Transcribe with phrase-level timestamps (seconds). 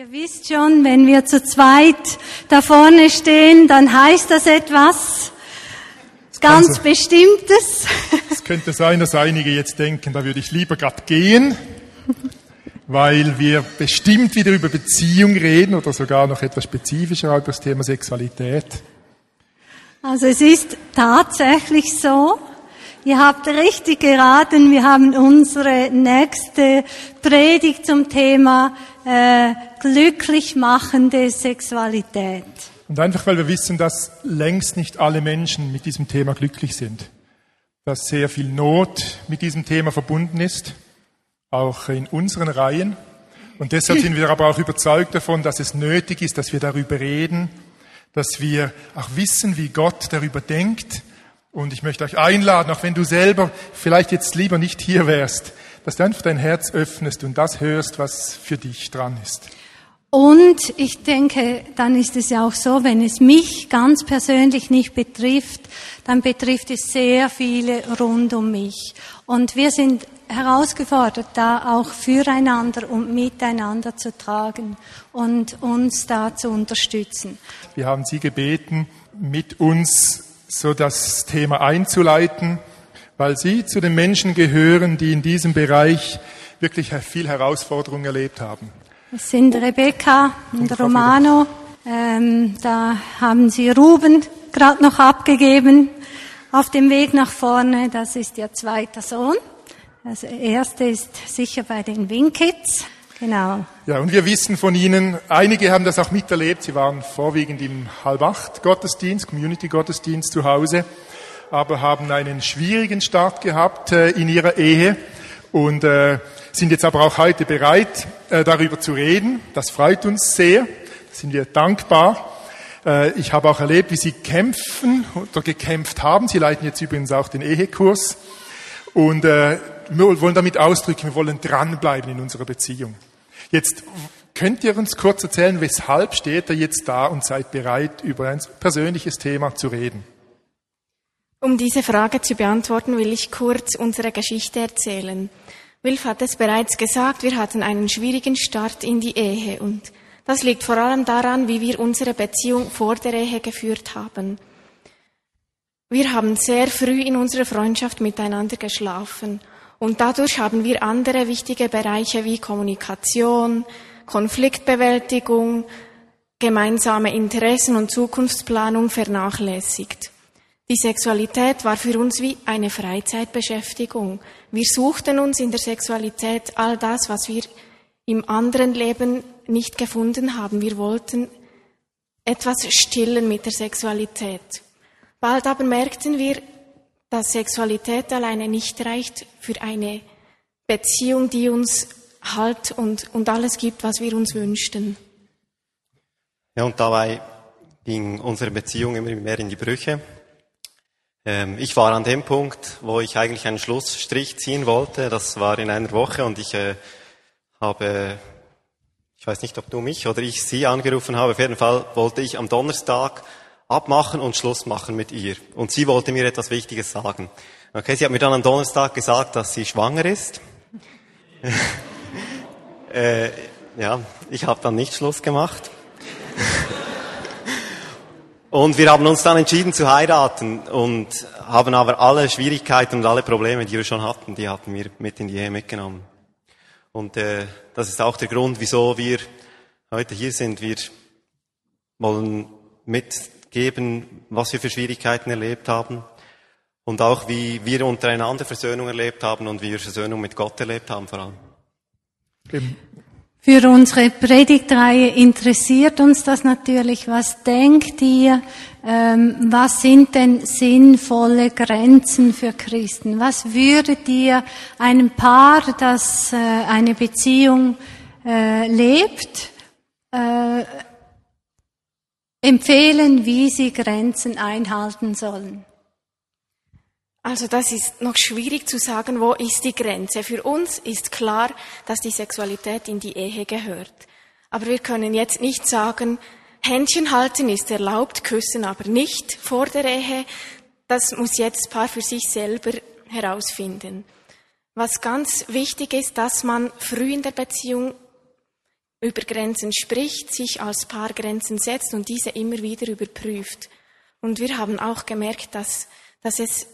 [0.00, 1.94] Ihr wisst schon, wenn wir zu zweit
[2.48, 5.30] da vorne stehen, dann heißt das etwas
[6.40, 7.84] ganz Also- Bestimmtes.
[8.30, 11.54] Es könnte sein, dass einige jetzt denken, da würde ich lieber grad gehen,
[12.86, 17.84] weil wir bestimmt wieder über Beziehung reden oder sogar noch etwas spezifischer über das Thema
[17.84, 18.64] Sexualität.
[20.00, 22.38] Also es ist tatsächlich so.
[23.04, 24.70] Ihr habt richtig geraten.
[24.70, 26.84] Wir haben unsere nächste
[27.20, 28.74] Predigt zum Thema
[29.04, 32.44] äh, glücklich machende Sexualität.
[32.88, 37.10] Und einfach, weil wir wissen, dass längst nicht alle Menschen mit diesem Thema glücklich sind.
[37.84, 40.74] Dass sehr viel Not mit diesem Thema verbunden ist,
[41.50, 42.96] auch in unseren Reihen.
[43.58, 46.98] Und deshalb sind wir aber auch überzeugt davon, dass es nötig ist, dass wir darüber
[46.98, 47.48] reden,
[48.12, 51.02] dass wir auch wissen, wie Gott darüber denkt.
[51.52, 55.52] Und ich möchte euch einladen, auch wenn du selber vielleicht jetzt lieber nicht hier wärst,
[55.84, 59.48] dass du einfach dein Herz öffnest und das hörst, was für dich dran ist.
[60.12, 64.92] Und ich denke, dann ist es ja auch so, wenn es mich ganz persönlich nicht
[64.92, 65.60] betrifft,
[66.02, 68.94] dann betrifft es sehr viele rund um mich.
[69.26, 74.76] Und wir sind herausgefordert, da auch füreinander und miteinander zu tragen
[75.12, 77.38] und uns da zu unterstützen.
[77.76, 82.58] Wir haben Sie gebeten, mit uns so das Thema einzuleiten,
[83.16, 86.18] weil Sie zu den Menschen gehören, die in diesem Bereich
[86.58, 88.70] wirklich viel Herausforderung erlebt haben.
[89.12, 90.78] Es sind Rebecca und.
[90.78, 91.44] Romano.
[91.84, 95.88] Ähm, da haben sie Ruben gerade noch abgegeben
[96.52, 97.88] auf dem Weg nach vorne.
[97.88, 99.34] Das ist ihr zweiter Sohn.
[100.04, 102.84] Das erste ist sicher bei den Winkids.
[103.18, 103.64] Genau.
[103.86, 107.88] Ja, und wir wissen von Ihnen, einige haben das auch miterlebt, Sie waren vorwiegend im
[108.04, 110.84] halbacht Gottesdienst, Community Gottesdienst zu Hause,
[111.50, 114.96] aber haben einen schwierigen Start gehabt äh, in ihrer Ehe
[115.52, 116.18] und äh,
[116.52, 119.40] sind jetzt aber auch heute bereit, äh, darüber zu reden.
[119.54, 120.66] Das freut uns sehr, da
[121.12, 122.30] sind wir dankbar.
[122.84, 126.28] Äh, ich habe auch erlebt, wie Sie kämpfen oder gekämpft haben.
[126.28, 128.16] Sie leiten jetzt übrigens auch den Ehekurs.
[128.94, 129.58] Und äh,
[129.90, 132.94] wir wollen damit ausdrücken, wir wollen dranbleiben in unserer Beziehung.
[133.50, 133.82] Jetzt
[134.34, 138.40] könnt ihr uns kurz erzählen, weshalb steht ihr jetzt da und seid bereit, über ein
[138.60, 140.04] persönliches Thema zu reden?
[141.42, 145.30] Um diese Frage zu beantworten, will ich kurz unsere Geschichte erzählen.
[145.82, 149.90] Wilf hat es bereits gesagt, wir hatten einen schwierigen Start in die Ehe und
[150.26, 154.36] das liegt vor allem daran, wie wir unsere Beziehung vor der Ehe geführt haben.
[155.88, 159.40] Wir haben sehr früh in unserer Freundschaft miteinander geschlafen
[159.78, 163.64] und dadurch haben wir andere wichtige Bereiche wie Kommunikation,
[164.04, 165.64] Konfliktbewältigung,
[166.38, 170.10] gemeinsame Interessen und Zukunftsplanung vernachlässigt.
[170.70, 174.20] Die Sexualität war für uns wie eine Freizeitbeschäftigung.
[174.52, 177.42] Wir suchten uns in der Sexualität all das, was wir
[178.06, 180.60] im anderen Leben nicht gefunden haben.
[180.60, 181.28] Wir wollten
[182.24, 184.62] etwas stillen mit der Sexualität.
[185.18, 186.40] Bald aber merkten wir,
[187.08, 190.02] dass Sexualität alleine nicht reicht für eine
[190.68, 191.88] Beziehung, die uns
[192.22, 194.96] Halt und, und alles gibt, was wir uns wünschten.
[196.54, 197.20] Ja, und dabei
[197.82, 200.00] ging unsere Beziehung immer mehr in die Brüche.
[201.26, 205.10] Ähm, ich war an dem Punkt, wo ich eigentlich einen Schlussstrich ziehen wollte.
[205.10, 206.76] Das war in einer Woche und ich äh,
[207.60, 208.16] habe,
[209.18, 211.32] ich weiß nicht, ob du mich oder ich sie angerufen habe.
[211.32, 213.22] Auf jeden Fall wollte ich am Donnerstag
[213.68, 215.36] abmachen und Schluss machen mit ihr.
[215.54, 217.30] Und sie wollte mir etwas Wichtiges sagen.
[217.74, 220.40] Okay, sie hat mir dann am Donnerstag gesagt, dass sie schwanger ist.
[222.92, 223.28] äh,
[223.76, 224.00] ja,
[224.30, 225.70] ich habe dann nicht Schluss gemacht.
[228.50, 231.06] Und wir haben uns dann entschieden zu heiraten und
[231.46, 235.20] haben aber alle Schwierigkeiten und alle Probleme, die wir schon hatten, die hatten wir mit
[235.20, 236.02] in die Ehe mitgenommen.
[236.90, 239.20] Und äh, das ist auch der Grund, wieso wir
[239.92, 240.60] heute hier sind.
[240.60, 240.74] Wir
[241.98, 242.48] wollen
[242.86, 246.02] mitgeben, was wir für Schwierigkeiten erlebt haben
[246.82, 250.90] und auch wie wir untereinander Versöhnung erlebt haben und wie wir Versöhnung mit Gott erlebt
[250.90, 251.36] haben vor allem.
[253.42, 257.08] Für unsere Predigtreihe interessiert uns das natürlich.
[257.08, 258.42] Was denkt ihr?
[258.84, 263.18] Ähm, was sind denn sinnvolle Grenzen für Christen?
[263.18, 264.44] Was würdet ihr
[264.78, 267.78] einem Paar, das äh, eine Beziehung
[268.26, 269.48] äh, lebt,
[270.10, 270.64] äh,
[272.42, 275.64] empfehlen, wie sie Grenzen einhalten sollen?
[277.22, 280.22] Also das ist noch schwierig zu sagen, wo ist die Grenze.
[280.22, 281.50] Für uns ist klar,
[281.86, 283.92] dass die Sexualität in die Ehe gehört.
[284.48, 286.18] Aber wir können jetzt nicht sagen,
[286.62, 290.24] Händchen halten ist erlaubt, küssen aber nicht vor der Ehe.
[290.88, 292.72] Das muss jetzt Paar für sich selber
[293.08, 294.04] herausfinden.
[294.74, 297.94] Was ganz wichtig ist, dass man früh in der Beziehung
[299.00, 303.68] über Grenzen spricht, sich als Paar Grenzen setzt und diese immer wieder überprüft.
[304.20, 305.88] Und wir haben auch gemerkt, dass,
[306.22, 306.66] dass es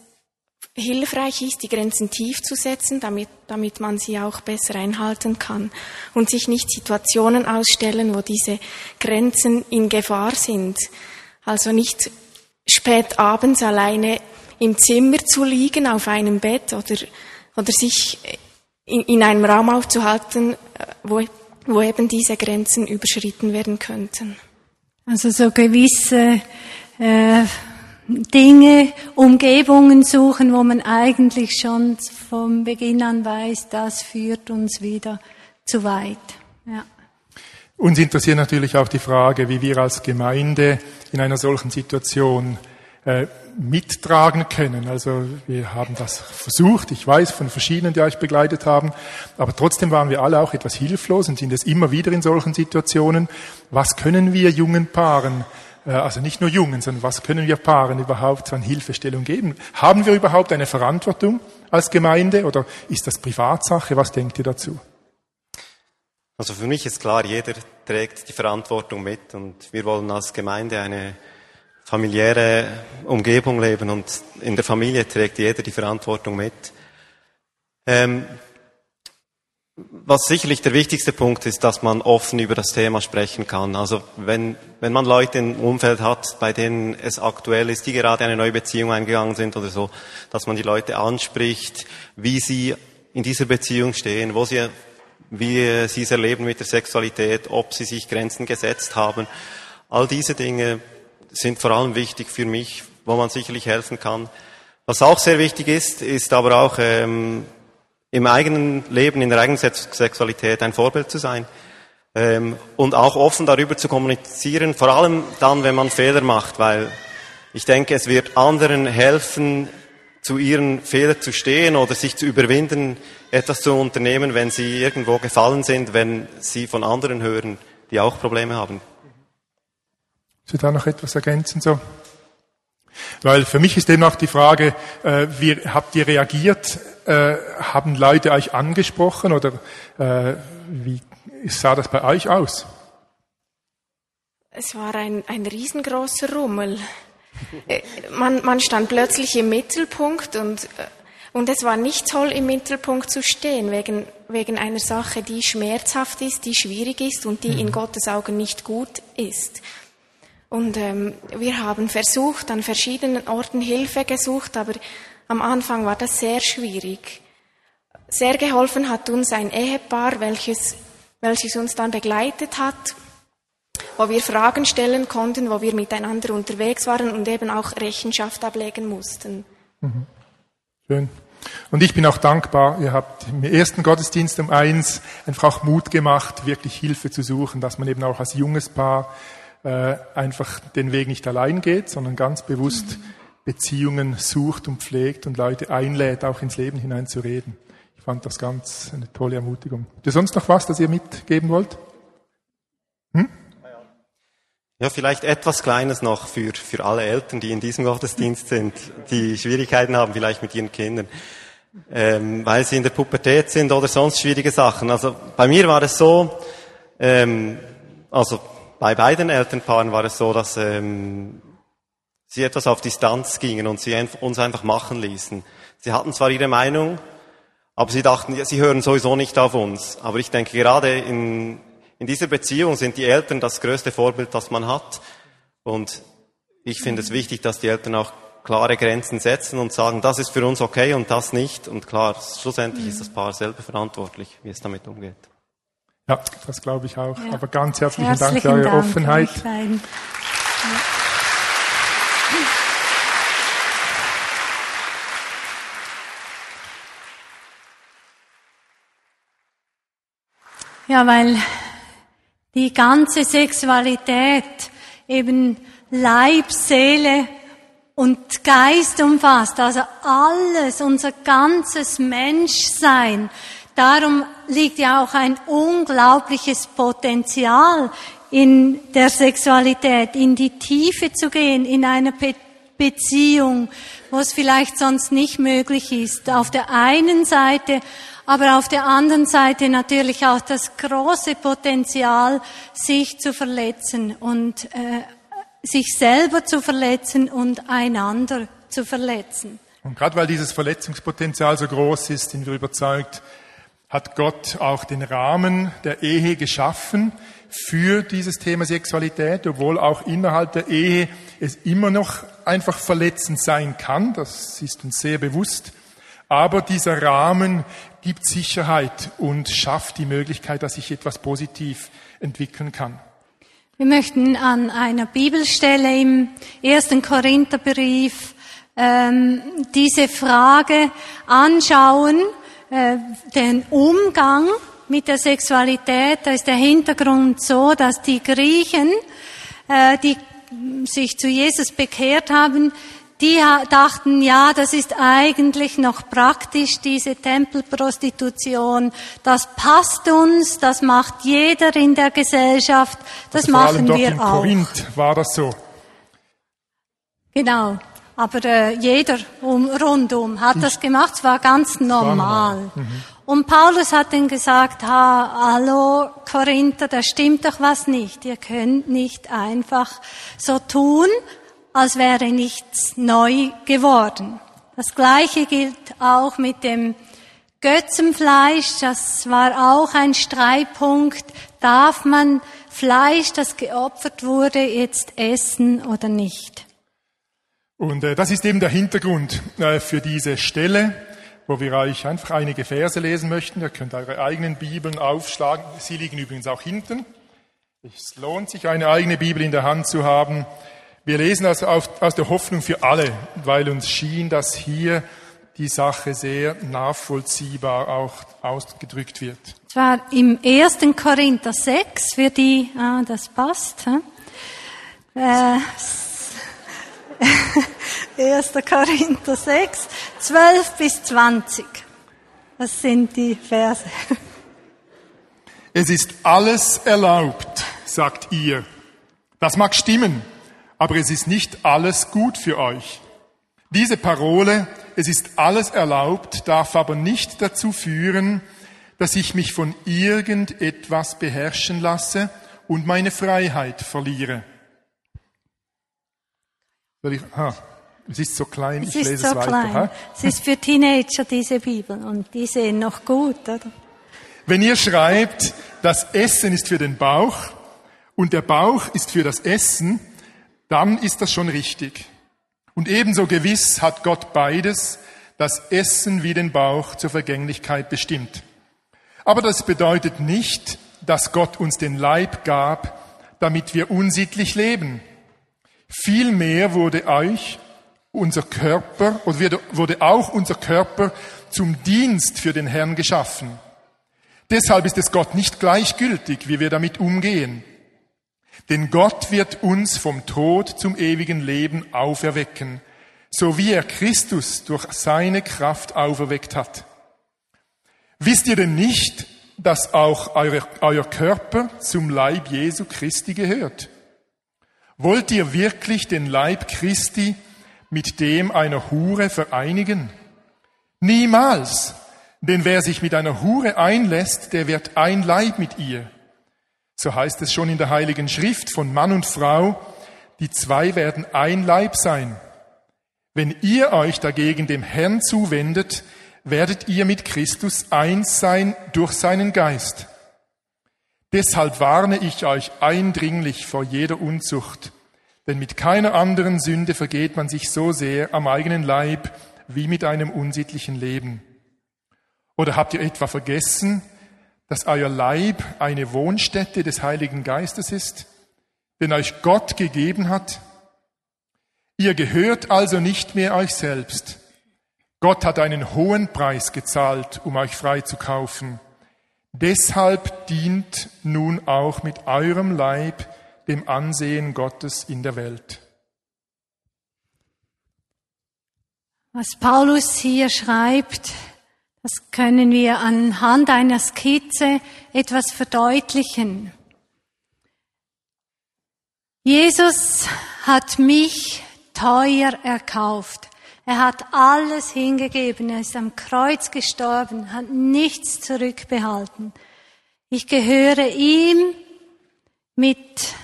[0.77, 5.71] hilfreich ist, die Grenzen tief zu setzen, damit, damit man sie auch besser einhalten kann
[6.15, 8.59] und sich nicht Situationen ausstellen, wo diese
[9.01, 10.77] Grenzen in Gefahr sind.
[11.45, 12.11] Also nicht
[12.69, 14.21] spät abends alleine
[14.59, 16.97] im Zimmer zu liegen auf einem Bett oder,
[17.57, 18.19] oder sich
[18.85, 20.57] in, in einem Raum aufzuhalten,
[21.03, 21.23] wo,
[21.67, 24.37] wo eben diese Grenzen überschritten werden könnten.
[25.07, 26.41] Also so gewisse
[26.99, 27.45] äh,
[28.09, 35.21] Dinge, Umgebungen suchen, wo man eigentlich schon vom Beginn an weiß, das führt uns wieder
[35.65, 36.19] zu weit.
[36.67, 36.85] Ja.
[37.77, 40.79] Uns interessiert natürlich auch die Frage, wie wir als Gemeinde
[41.13, 42.59] in einer solchen Situation
[43.05, 43.27] äh,
[43.59, 44.89] mittragen können.
[44.89, 48.93] Also wir haben das versucht, ich weiß von verschiedenen, die euch begleitet haben,
[49.39, 52.55] aber trotzdem waren wir alle auch etwas hilflos und sind es immer wieder in solchen
[52.55, 53.29] Situationen.
[53.71, 55.45] Was können wir jungen Paaren
[55.87, 59.55] also nicht nur Jungen, sondern was können wir Paaren überhaupt an Hilfestellung geben?
[59.75, 61.41] Haben wir überhaupt eine Verantwortung
[61.71, 63.97] als Gemeinde oder ist das Privatsache?
[63.97, 64.79] Was denkt ihr dazu?
[66.39, 67.55] Also für mich ist klar, jeder
[67.85, 71.15] trägt die Verantwortung mit und wir wollen als Gemeinde eine
[71.85, 72.67] familiäre
[73.05, 74.05] Umgebung leben und
[74.41, 76.53] in der Familie trägt jeder die Verantwortung mit.
[77.87, 78.27] Ähm,
[79.77, 83.77] was sicherlich der wichtigste Punkt ist, dass man offen über das Thema sprechen kann.
[83.77, 88.25] Also wenn, wenn man Leute im Umfeld hat, bei denen es aktuell ist, die gerade
[88.25, 89.91] eine neue Beziehung eingegangen sind oder so,
[90.31, 91.85] dass man die Leute anspricht,
[92.17, 92.75] wie sie
[93.13, 94.67] in dieser Beziehung stehen, wo sie,
[95.29, 99.27] wie sie es erleben mit der Sexualität, ob sie sich Grenzen gesetzt haben.
[99.91, 100.81] All diese Dinge
[101.31, 104.31] sind vor allem wichtig für mich, wo man sicherlich helfen kann.
[104.87, 107.45] Was auch sehr wichtig ist, ist aber auch ähm,
[108.11, 111.47] im eigenen Leben, in der eigenen Sexualität ein Vorbild zu sein
[112.15, 116.91] ähm, und auch offen darüber zu kommunizieren, vor allem dann, wenn man Fehler macht, weil
[117.53, 119.69] ich denke, es wird anderen helfen,
[120.23, 122.97] zu ihren Fehlern zu stehen oder sich zu überwinden,
[123.31, 127.59] etwas zu unternehmen, wenn sie irgendwo gefallen sind, wenn sie von anderen hören,
[127.93, 128.81] die auch Probleme haben.
[130.47, 131.79] Sie da noch etwas ergänzen so?
[133.23, 134.75] Weil für mich ist eben auch die Frage,
[135.05, 136.79] äh, wie habt ihr reagiert?
[137.07, 139.53] Äh, haben Leute euch angesprochen oder
[139.99, 140.35] äh,
[140.69, 141.01] wie
[141.47, 142.67] sah das bei euch aus?
[144.51, 146.79] Es war ein, ein riesengroßer Rummel.
[147.69, 150.87] Äh, man, man stand plötzlich im Mittelpunkt und, äh,
[151.33, 156.23] und es war nicht toll, im Mittelpunkt zu stehen, wegen, wegen einer Sache, die schmerzhaft
[156.23, 157.59] ist, die schwierig ist und die mhm.
[157.59, 159.63] in Gottes Augen nicht gut ist.
[160.49, 164.73] Und ähm, wir haben versucht, an verschiedenen Orten Hilfe gesucht, aber
[165.29, 167.23] am Anfang war das sehr schwierig.
[168.09, 170.77] Sehr geholfen hat uns ein Ehepaar, welches,
[171.21, 172.95] welches uns dann begleitet hat,
[173.97, 178.87] wo wir Fragen stellen konnten, wo wir miteinander unterwegs waren und eben auch Rechenschaft ablegen
[178.89, 179.45] mussten.
[179.81, 180.07] Mhm.
[180.87, 181.09] Schön.
[181.71, 186.47] Und ich bin auch dankbar, ihr habt im ersten Gottesdienst um eins einfach Mut gemacht,
[186.47, 189.15] wirklich Hilfe zu suchen, dass man eben auch als junges Paar
[189.63, 192.99] äh, einfach den Weg nicht allein geht, sondern ganz bewusst
[193.47, 197.57] Beziehungen sucht und pflegt und Leute einlädt, auch ins Leben hinein zu reden.
[197.97, 199.87] Ich fand das ganz eine tolle Ermutigung.
[199.95, 201.79] Habt ihr sonst noch was, das ihr mitgeben wollt?
[203.15, 203.29] Hm?
[204.81, 208.75] Ja, vielleicht etwas Kleines noch für, für alle Eltern, die in diesem Gottesdienst sind,
[209.13, 211.07] die Schwierigkeiten haben vielleicht mit ihren Kindern,
[211.93, 214.91] ähm, weil sie in der Pubertät sind oder sonst schwierige Sachen.
[214.91, 216.37] Also bei mir war es so,
[216.99, 217.59] ähm,
[218.11, 218.41] also
[218.81, 221.41] bei beiden Elternpaaren war es so, dass ähm,
[222.37, 225.43] sie etwas auf Distanz gingen und sie uns einfach machen ließen.
[225.79, 226.99] Sie hatten zwar ihre Meinung,
[227.75, 229.99] aber sie dachten, ja, sie hören sowieso nicht auf uns.
[230.03, 231.61] Aber ich denke, gerade in,
[231.99, 235.01] in dieser Beziehung sind die Eltern das größte Vorbild, das man hat.
[235.63, 236.03] Und
[236.63, 238.13] ich finde es wichtig, dass die Eltern auch
[238.45, 241.69] klare Grenzen setzen und sagen, das ist für uns okay und das nicht.
[241.69, 245.17] Und klar, schlussendlich ist das Paar selber verantwortlich, wie es damit umgeht.
[246.07, 247.19] Ja, das glaube ich auch.
[247.19, 247.33] Ja.
[247.33, 249.31] Aber ganz herzlichen, herzlichen Dank für eure Dank Offenheit.
[260.89, 261.37] Ja, weil
[262.55, 264.45] die ganze Sexualität
[265.09, 265.57] eben
[265.91, 267.27] Leib, Seele
[267.97, 273.31] und Geist umfasst, also alles, unser ganzes Menschsein.
[273.75, 277.91] Darum liegt ja auch ein unglaubliches Potenzial
[278.31, 282.35] in der Sexualität, in die Tiefe zu gehen, in einer Be
[282.79, 283.71] Beziehung,
[284.11, 286.29] wo es vielleicht sonst nicht möglich ist.
[286.29, 287.81] Auf der einen Seite,
[288.27, 292.41] aber auf der anderen Seite natürlich auch das große Potenzial,
[292.73, 295.03] sich zu verletzen und äh,
[295.63, 299.59] sich selber zu verletzen und einander zu verletzen.
[299.83, 303.23] Und gerade weil dieses Verletzungspotenzial so groß ist, sind wir überzeugt,
[303.89, 307.13] hat Gott auch den Rahmen der Ehe geschaffen
[307.49, 313.77] für dieses Thema Sexualität, obwohl auch innerhalb der Ehe es immer noch einfach verletzend sein
[313.77, 314.13] kann.
[314.13, 315.73] Das ist uns sehr bewusst.
[316.29, 317.65] Aber dieser Rahmen
[318.07, 323.01] gibt Sicherheit und schafft die Möglichkeit, dass sich etwas positiv entwickeln kann.
[323.79, 326.29] Wir möchten an einer Bibelstelle im
[326.63, 328.37] ersten Korintherbrief
[328.77, 329.43] ähm,
[329.75, 330.93] diese Frage
[331.27, 332.21] anschauen,
[332.71, 332.97] äh,
[333.35, 334.51] den Umgang
[334.87, 336.21] mit der Sexualität.
[336.23, 338.89] Da ist der Hintergrund so, dass die Griechen,
[339.67, 340.17] äh, die
[340.85, 342.71] sich zu Jesus bekehrt haben,
[343.21, 348.93] die dachten, ja, das ist eigentlich noch praktisch, diese Tempelprostitution.
[349.23, 352.99] Das passt uns, das macht jeder in der Gesellschaft,
[353.31, 354.33] das also machen wir in auch.
[354.33, 355.51] Korinth war das so.
[357.33, 357.79] Genau.
[358.19, 362.71] Aber äh, jeder um, rundum hat das gemacht, es war ganz normal.
[362.75, 363.03] Mhm.
[363.27, 368.25] Und Paulus hat dann gesagt, ha, hallo Korinther, da stimmt doch was nicht.
[368.25, 370.01] Ihr könnt nicht einfach
[370.39, 371.09] so tun,
[371.77, 374.41] als wäre nichts neu geworden.
[374.77, 376.95] Das Gleiche gilt auch mit dem
[377.61, 378.79] Götzenfleisch.
[378.81, 381.25] Das war auch ein Streitpunkt.
[381.61, 382.41] Darf man
[382.71, 386.65] Fleisch, das geopfert wurde, jetzt essen oder nicht?
[387.77, 390.95] Und äh, das ist eben der Hintergrund äh, für diese Stelle,
[391.47, 393.61] wo wir euch einfach einige Verse lesen möchten.
[393.61, 395.65] Ihr könnt eure eigenen Bibeln aufschlagen.
[395.79, 397.05] Sie liegen übrigens auch hinten.
[397.83, 400.47] Es lohnt sich, eine eigene Bibel in der Hand zu haben.
[401.07, 405.05] Wir lesen also aus der Hoffnung für alle, weil uns schien, dass hier
[405.57, 409.39] die Sache sehr nachvollziehbar auch ausgedrückt wird.
[409.69, 410.79] Zwar im 1.
[411.01, 413.87] Korinther 6, für die, ah, das passt.
[413.87, 414.03] Hm?
[415.15, 415.59] Äh,
[418.35, 418.53] 1.
[418.69, 421.65] Korinther 6, 12 bis 20.
[422.59, 423.85] Das sind die Verse.
[425.73, 428.65] Es ist alles erlaubt, sagt ihr.
[429.39, 430.23] Das mag stimmen,
[430.79, 433.01] aber es ist nicht alles gut für euch.
[433.71, 438.41] Diese Parole, es ist alles erlaubt, darf aber nicht dazu führen,
[438.99, 442.31] dass ich mich von irgendetwas beherrschen lasse
[442.69, 444.45] und meine Freiheit verliere.
[447.03, 447.55] Ich, ha,
[448.09, 449.49] es ist so klein, es ich lese so es weiter.
[449.49, 449.75] Klein.
[449.75, 449.91] Ha?
[450.17, 453.61] Es ist für Teenager diese Bibel und die sehen noch gut, oder?
[454.47, 457.37] Wenn ihr schreibt, das Essen ist für den Bauch
[458.15, 460.01] und der Bauch ist für das Essen,
[460.69, 462.07] dann ist das schon richtig.
[462.75, 464.99] Und ebenso gewiss hat Gott beides,
[465.39, 468.43] das Essen wie den Bauch zur Vergänglichkeit bestimmt.
[469.25, 475.01] Aber das bedeutet nicht, dass Gott uns den Leib gab, damit wir unsittlich leben.
[475.89, 477.59] Vielmehr wurde euch
[478.13, 481.13] unser Körper, oder wurde auch unser Körper
[481.51, 483.59] zum Dienst für den Herrn geschaffen.
[484.51, 487.63] Deshalb ist es Gott nicht gleichgültig, wie wir damit umgehen.
[488.69, 492.81] Denn Gott wird uns vom Tod zum ewigen Leben auferwecken,
[493.31, 496.85] so wie er Christus durch seine Kraft auferweckt hat.
[498.19, 499.27] Wisst ihr denn nicht,
[499.59, 503.89] dass auch euer, euer Körper zum Leib Jesu Christi gehört?
[504.99, 507.35] Wollt ihr wirklich den Leib Christi
[507.91, 510.11] mit dem einer Hure vereinigen?
[511.01, 511.95] Niemals,
[512.41, 516.11] denn wer sich mit einer Hure einlässt, der wird ein Leib mit ihr.
[516.97, 519.81] So heißt es schon in der Heiligen Schrift von Mann und Frau,
[520.41, 522.37] die zwei werden ein Leib sein.
[523.35, 526.05] Wenn ihr euch dagegen dem Herrn zuwendet,
[526.43, 530.07] werdet ihr mit Christus eins sein durch seinen Geist.
[531.33, 534.93] Deshalb warne ich euch eindringlich vor jeder Unzucht,
[535.47, 539.39] denn mit keiner anderen Sünde vergeht man sich so sehr am eigenen Leib
[539.69, 541.43] wie mit einem unsittlichen Leben.
[542.57, 544.03] Oder habt ihr etwa vergessen,
[544.69, 548.27] dass euer Leib eine Wohnstätte des Heiligen Geistes ist,
[549.01, 550.61] den euch Gott gegeben hat?
[551.99, 554.39] Ihr gehört also nicht mehr euch selbst.
[555.21, 558.81] Gott hat einen hohen Preis gezahlt, um euch frei zu kaufen.
[559.53, 563.27] Deshalb dient nun auch mit eurem Leib
[563.69, 565.81] dem Ansehen Gottes in der Welt.
[569.33, 571.33] Was Paulus hier schreibt,
[572.07, 574.81] das können wir anhand einer Skizze
[575.13, 576.71] etwas verdeutlichen.
[579.43, 580.29] Jesus
[580.63, 583.49] hat mich teuer erkauft.
[583.87, 585.69] Er hat alles hingegeben.
[585.69, 589.53] Er ist am Kreuz gestorben, hat nichts zurückbehalten.
[590.31, 591.75] Ich gehöre ihm
[592.77, 593.35] mit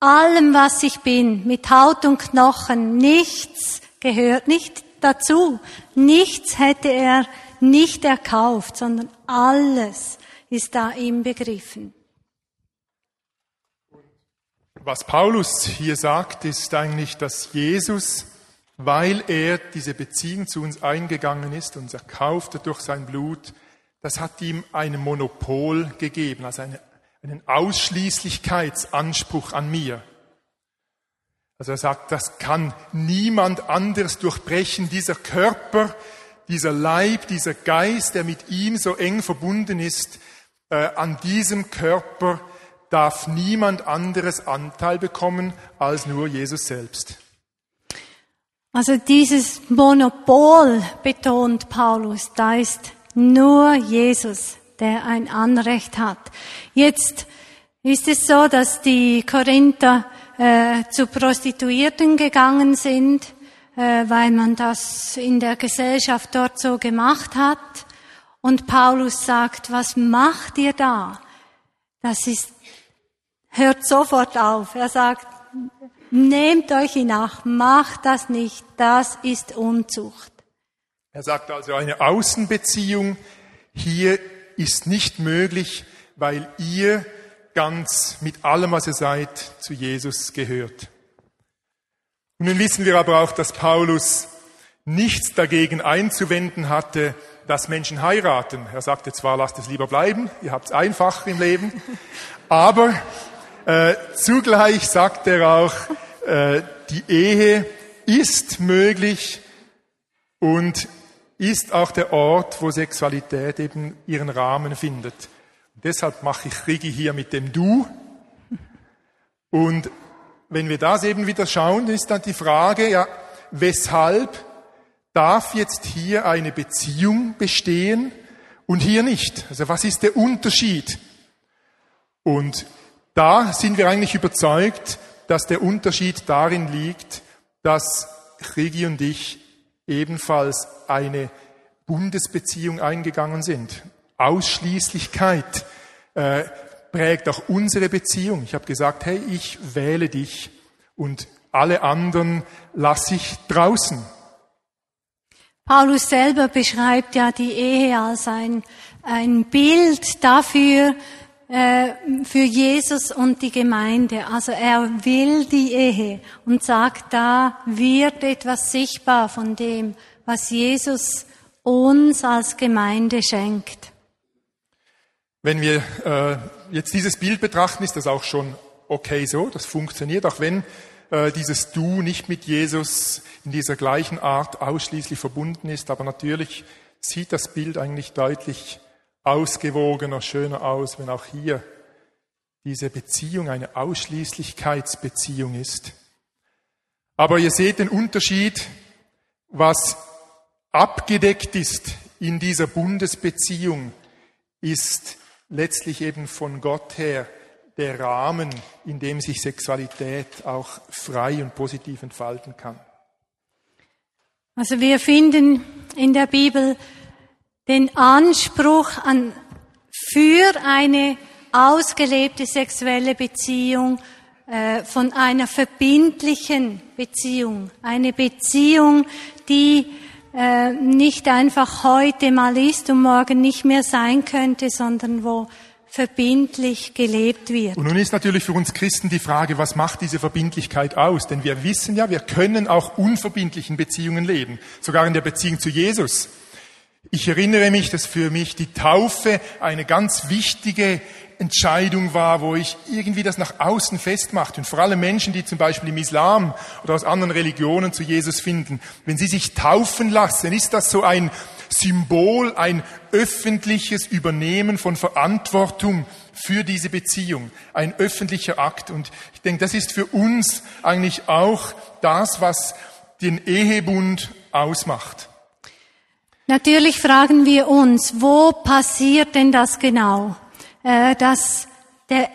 [0.00, 2.96] allem, was ich bin, mit Haut und Knochen.
[2.96, 5.60] Nichts gehört nicht dazu.
[5.94, 7.26] Nichts hätte er
[7.70, 10.18] nicht erkauft, sondern alles
[10.50, 11.94] ist da ihm begriffen.
[14.80, 18.26] Was Paulus hier sagt, ist eigentlich, dass Jesus,
[18.76, 23.54] weil er diese Beziehung zu uns eingegangen ist, uns erkauft durch sein Blut,
[24.02, 26.80] das hat ihm ein Monopol gegeben, also eine,
[27.22, 30.02] einen Ausschließlichkeitsanspruch an mir.
[31.58, 35.96] Also er sagt, das kann niemand anders durchbrechen, dieser Körper,
[36.48, 40.18] dieser Leib, dieser Geist, der mit ihm so eng verbunden ist,
[40.70, 42.40] äh, an diesem Körper
[42.90, 47.18] darf niemand anderes Anteil bekommen als nur Jesus selbst.
[48.72, 56.18] Also dieses Monopol betont Paulus, da ist nur Jesus, der ein Anrecht hat.
[56.74, 57.26] Jetzt
[57.84, 60.06] ist es so, dass die Korinther
[60.38, 63.33] äh, zu Prostituierten gegangen sind,
[63.76, 67.86] weil man das in der Gesellschaft dort so gemacht hat.
[68.40, 71.20] Und Paulus sagt, was macht ihr da?
[72.02, 72.52] Das ist
[73.54, 74.74] hört sofort auf.
[74.74, 75.26] Er sagt,
[76.10, 80.32] nehmt euch in Acht, macht das nicht, das ist Unzucht.
[81.12, 83.16] Er sagt also, eine Außenbeziehung
[83.72, 84.18] hier
[84.56, 85.84] ist nicht möglich,
[86.16, 87.06] weil ihr
[87.54, 90.88] ganz mit allem, was ihr seid, zu Jesus gehört.
[92.38, 94.28] Und nun wissen wir aber auch, dass Paulus
[94.84, 97.14] nichts dagegen einzuwenden hatte,
[97.46, 98.66] dass Menschen heiraten.
[98.72, 101.72] Er sagte zwar, lasst es lieber bleiben, ihr habt es einfach im Leben,
[102.48, 102.94] aber
[103.66, 105.74] äh, zugleich sagt er auch,
[106.26, 107.66] äh, die Ehe
[108.06, 109.40] ist möglich
[110.38, 110.88] und
[111.38, 115.14] ist auch der Ort, wo Sexualität eben ihren Rahmen findet.
[115.74, 117.86] Deshalb mache ich Rigi hier mit dem Du.
[119.50, 119.90] Und
[120.54, 123.08] wenn wir das eben wieder schauen, ist dann die Frage, ja,
[123.50, 124.30] weshalb
[125.12, 128.12] darf jetzt hier eine Beziehung bestehen
[128.66, 129.46] und hier nicht?
[129.50, 131.00] Also was ist der Unterschied?
[132.22, 132.66] Und
[133.14, 137.22] da sind wir eigentlich überzeugt, dass der Unterschied darin liegt,
[137.62, 138.06] dass
[138.56, 139.40] Rigi und ich
[139.88, 141.30] ebenfalls eine
[141.86, 143.82] Bundesbeziehung eingegangen sind.
[144.18, 145.66] Ausschließlichkeit
[146.14, 146.44] äh,
[146.94, 148.44] prägt auch unsere Beziehung.
[148.44, 150.50] Ich habe gesagt, hey, ich wähle dich
[150.94, 154.00] und alle anderen lasse ich draußen.
[155.64, 158.62] Paulus selber beschreibt ja die Ehe als ein,
[159.02, 160.94] ein Bild dafür,
[161.48, 164.28] äh, für Jesus und die Gemeinde.
[164.28, 171.26] Also er will die Ehe und sagt, da wird etwas sichtbar von dem, was Jesus
[171.64, 173.90] uns als Gemeinde schenkt.
[175.42, 176.38] Wenn wir äh,
[176.74, 178.56] jetzt dieses Bild betrachten, ist das auch schon
[178.88, 180.64] okay so, das funktioniert, auch wenn
[181.10, 186.64] äh, dieses Du nicht mit Jesus in dieser gleichen Art ausschließlich verbunden ist, aber natürlich
[187.00, 188.80] sieht das Bild eigentlich deutlich
[189.22, 191.62] ausgewogener, schöner aus, wenn auch hier
[192.64, 195.92] diese Beziehung eine Ausschließlichkeitsbeziehung ist.
[197.16, 198.66] Aber ihr seht den Unterschied,
[199.48, 199.96] was
[200.72, 203.92] abgedeckt ist in dieser Bundesbeziehung,
[204.60, 205.18] ist
[205.54, 207.26] letztlich eben von Gott her
[207.76, 208.50] der Rahmen,
[208.84, 212.78] in dem sich Sexualität auch frei und positiv entfalten kann.
[214.56, 215.64] Also wir finden
[215.96, 216.76] in der Bibel
[217.66, 219.32] den Anspruch an,
[220.12, 221.16] für eine
[221.52, 223.98] ausgelebte sexuelle Beziehung
[224.46, 229.06] äh, von einer verbindlichen Beziehung, eine Beziehung,
[229.48, 229.86] die
[230.36, 235.46] äh, nicht einfach heute mal ist und morgen nicht mehr sein könnte, sondern wo
[235.86, 237.76] verbindlich gelebt wird.
[237.76, 241.28] Und nun ist natürlich für uns Christen die Frage, was macht diese Verbindlichkeit aus?
[241.28, 245.68] Denn wir wissen ja, wir können auch unverbindlichen Beziehungen leben, sogar in der Beziehung zu
[245.68, 246.30] Jesus.
[247.12, 251.00] Ich erinnere mich, dass für mich die Taufe eine ganz wichtige
[251.38, 254.60] Entscheidung war, wo ich irgendwie das nach außen festmachte.
[254.60, 258.40] Und vor allem Menschen, die zum Beispiel im Islam oder aus anderen Religionen zu Jesus
[258.40, 261.30] finden, wenn sie sich taufen lassen, ist das so ein
[261.68, 268.90] Symbol, ein öffentliches Übernehmen von Verantwortung für diese Beziehung, ein öffentlicher Akt.
[268.90, 272.74] Und ich denke, das ist für uns eigentlich auch das, was
[273.20, 275.28] den Ehebund ausmacht.
[276.46, 280.36] Natürlich fragen wir uns, wo passiert denn das genau,
[280.84, 281.66] dass
[282.10, 282.28] der,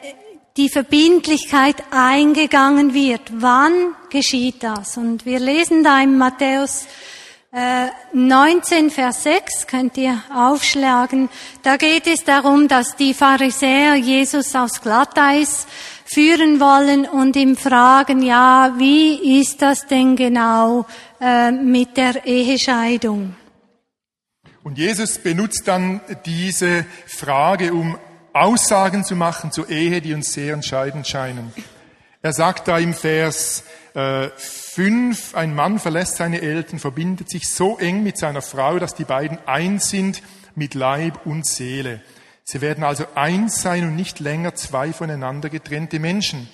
[0.58, 3.22] die Verbindlichkeit eingegangen wird?
[3.32, 4.98] Wann geschieht das?
[4.98, 6.88] Und wir lesen da im Matthäus
[7.52, 11.30] Äh, 19 Vers 6 könnt ihr aufschlagen.
[11.64, 15.66] Da geht es darum, dass die Pharisäer Jesus aufs Glatteis
[16.06, 20.86] führen wollen und ihm fragen, ja, wie ist das denn genau
[21.20, 23.36] äh, mit der Ehescheidung?
[24.64, 27.98] Und Jesus benutzt dann diese Frage, um
[28.34, 31.54] Aussagen zu machen zur Ehe, die uns sehr entscheidend scheinen.
[32.22, 33.64] Er sagt da im Vers
[33.94, 38.96] äh, 5, ein Mann verlässt seine Eltern, verbindet sich so eng mit seiner Frau, dass
[38.96, 40.22] die beiden eins sind
[40.56, 42.02] mit Leib und Seele.
[42.44, 46.50] Sie werden also eins sein und nicht länger zwei voneinander getrennte Menschen.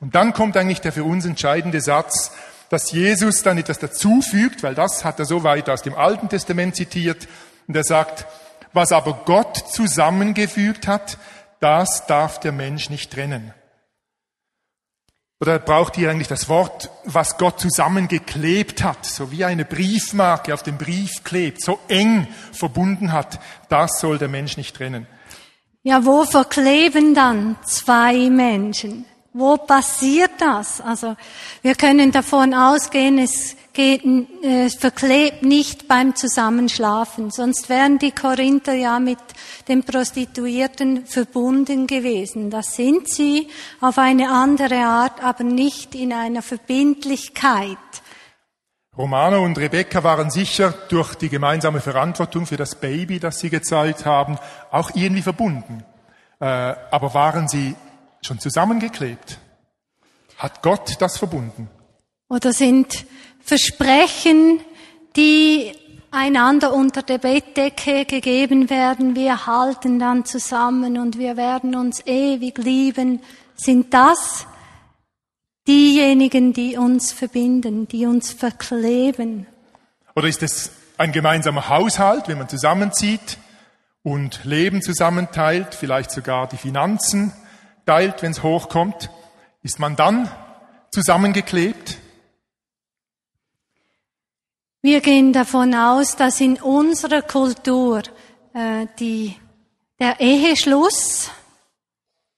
[0.00, 2.32] Und dann kommt eigentlich der für uns entscheidende Satz,
[2.70, 6.76] dass Jesus dann etwas dazufügt, weil das hat er so weit aus dem Alten Testament
[6.76, 7.28] zitiert,
[7.66, 8.26] und er sagt,
[8.72, 11.18] was aber Gott zusammengefügt hat,
[11.60, 13.52] das darf der Mensch nicht trennen.
[15.40, 20.62] Oder braucht hier eigentlich das Wort, was Gott zusammengeklebt hat, so wie eine Briefmarke auf
[20.62, 25.06] dem Brief klebt, so eng verbunden hat, das soll der Mensch nicht trennen.
[25.82, 29.06] Ja, wo verkleben dann zwei Menschen?
[29.32, 30.80] Wo passiert das?
[30.80, 31.16] Also
[31.62, 38.10] wir können davon ausgehen, es geht, äh, es verklebt nicht beim Zusammenschlafen, sonst wären die
[38.10, 39.18] Korinther ja mit
[39.68, 42.50] den Prostituierten verbunden gewesen.
[42.50, 43.48] Das sind sie
[43.80, 47.78] auf eine andere Art, aber nicht in einer Verbindlichkeit.
[48.98, 54.04] Romano und Rebecca waren sicher durch die gemeinsame Verantwortung für das Baby, das sie gezeugt
[54.04, 54.38] haben,
[54.72, 55.84] auch irgendwie verbunden.
[56.40, 57.76] Äh, aber waren sie
[58.22, 59.38] schon zusammengeklebt?
[60.36, 61.68] Hat Gott das verbunden?
[62.28, 63.04] Oder sind
[63.40, 64.60] Versprechen,
[65.16, 65.72] die
[66.10, 72.58] einander unter der Bettdecke gegeben werden, wir halten dann zusammen und wir werden uns ewig
[72.58, 73.20] lieben,
[73.54, 74.46] sind das
[75.68, 79.46] diejenigen, die uns verbinden, die uns verkleben?
[80.16, 83.38] Oder ist es ein gemeinsamer Haushalt, wenn man zusammenzieht
[84.02, 87.32] und Leben zusammenteilt, vielleicht sogar die Finanzen
[87.90, 89.10] teilt, wenn es hochkommt?
[89.64, 90.30] Ist man dann
[90.92, 91.98] zusammengeklebt?
[94.80, 98.02] Wir gehen davon aus, dass in unserer Kultur
[98.54, 99.34] äh, die,
[99.98, 101.32] der Eheschluss,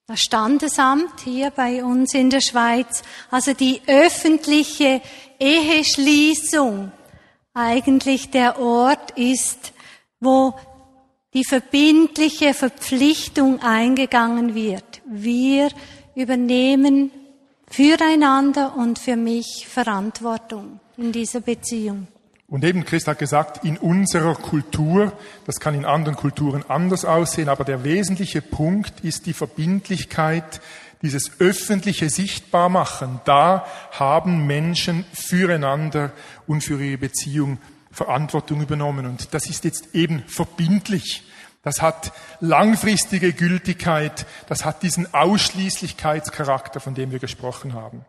[0.07, 5.03] das Standesamt hier bei uns in der Schweiz, also die öffentliche
[5.39, 6.93] Eheschließung
[7.53, 9.75] eigentlich der Ort ist,
[10.19, 10.55] wo
[11.35, 15.01] die verbindliche Verpflichtung eingegangen wird.
[15.07, 15.69] Wir
[16.15, 17.11] übernehmen
[17.69, 22.07] füreinander und für mich Verantwortung in dieser Beziehung.
[22.49, 25.15] Und eben, Christ hat gesagt, in unserer Kultur,
[25.47, 30.61] das kann in anderen Kulturen anders aussehen, aber der wesentliche Punkt ist die Verbindlichkeit,
[31.01, 33.21] dieses öffentliche Sichtbarmachen.
[33.25, 36.13] Da haben Menschen füreinander
[36.47, 37.57] und für ihre Beziehung
[37.93, 39.07] Verantwortung übernommen.
[39.07, 41.23] Und das ist jetzt eben verbindlich.
[41.63, 44.27] Das hat langfristige Gültigkeit.
[44.49, 48.05] Das hat diesen Ausschließlichkeitscharakter, von dem wir gesprochen haben.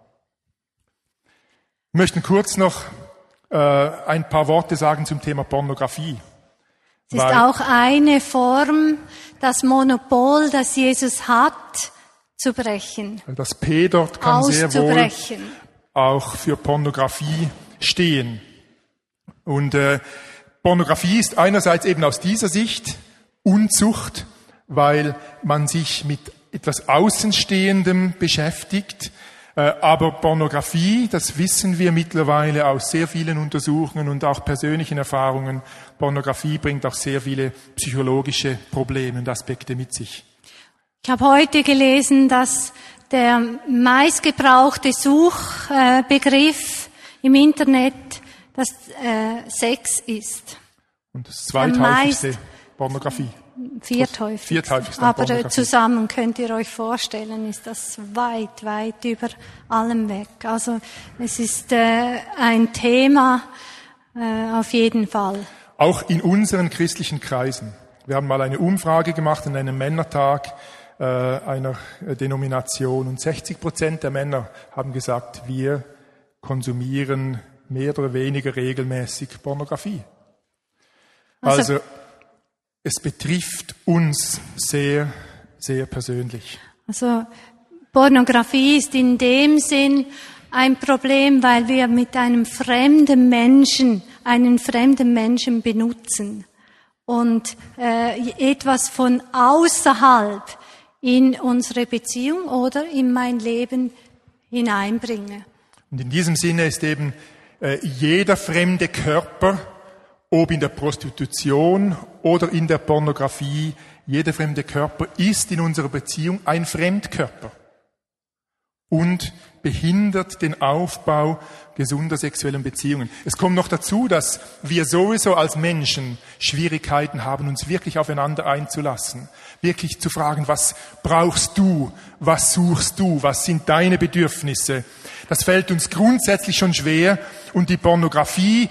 [1.92, 2.86] Wir möchten kurz noch
[3.52, 6.18] äh, ein paar Worte sagen zum Thema Pornografie.
[7.12, 8.98] Es ist auch eine Form,
[9.40, 11.92] das Monopol, das Jesus hat,
[12.38, 13.22] zu brechen.
[13.28, 15.12] Das P dort kann sehr wohl
[15.94, 18.42] auch für Pornografie stehen.
[19.46, 20.00] Und äh,
[20.62, 22.96] Pornografie ist einerseits eben aus dieser Sicht
[23.44, 24.26] Unzucht,
[24.68, 26.20] weil man sich mit
[26.54, 29.12] etwas Außenstehendem beschäftigt,
[29.56, 35.62] äh, aber Pornografie, das wissen wir mittlerweile aus sehr vielen Untersuchungen und auch persönlichen Erfahrungen,
[36.00, 40.24] Pornografie bringt auch sehr viele psychologische Probleme und Aspekte mit sich.
[41.04, 42.72] Ich habe heute gelesen, dass
[43.12, 46.90] der meistgebrauchte Suchbegriff
[47.22, 47.94] im Internet
[48.56, 48.70] das
[49.04, 50.58] äh, Sex ist.
[51.14, 52.34] Und das zweithäufigste
[52.78, 53.30] Pornografie.
[53.82, 54.48] Vierthäufig.
[54.48, 59.30] Vierthäufig Aber zusammen könnt ihr euch vorstellen, ist das weit, weit über
[59.70, 60.28] allem weg.
[60.44, 60.80] Also
[61.20, 63.44] es ist äh, ein Thema
[64.16, 65.40] äh, auf jeden Fall.
[65.78, 67.74] Auch in unseren christlichen Kreisen.
[68.06, 70.54] Wir haben mal eine Umfrage gemacht in einem Männertag
[71.00, 75.84] äh, einer Denomination und 60 Prozent der Männer haben gesagt, wir
[76.42, 77.40] konsumieren
[77.74, 80.02] mehr oder weniger regelmäßig Pornografie.
[81.42, 81.84] Also, also
[82.84, 85.12] es betrifft uns sehr,
[85.58, 86.60] sehr persönlich.
[86.88, 87.26] Also
[87.92, 90.06] Pornografie ist in dem Sinn
[90.52, 96.46] ein Problem, weil wir mit einem fremden Menschen einen fremden Menschen benutzen
[97.06, 100.44] und äh, etwas von außerhalb
[101.02, 103.92] in unsere Beziehung oder in mein Leben
[104.50, 105.46] hineinbringe.
[105.92, 107.14] Und in diesem Sinne ist eben
[107.82, 109.60] jeder fremde Körper
[110.34, 113.74] ob in der Prostitution oder in der Pornografie,
[114.08, 117.52] jeder fremde Körper ist in unserer Beziehung ein Fremdkörper
[118.94, 121.40] und behindert den Aufbau
[121.74, 123.10] gesunder sexuellen Beziehungen.
[123.26, 129.30] Es kommt noch dazu, dass wir sowieso als Menschen Schwierigkeiten haben, uns wirklich aufeinander einzulassen,
[129.62, 134.84] wirklich zu fragen, was brauchst du, was suchst du, was sind deine Bedürfnisse.
[135.28, 137.18] Das fällt uns grundsätzlich schon schwer
[137.54, 138.70] und die Pornografie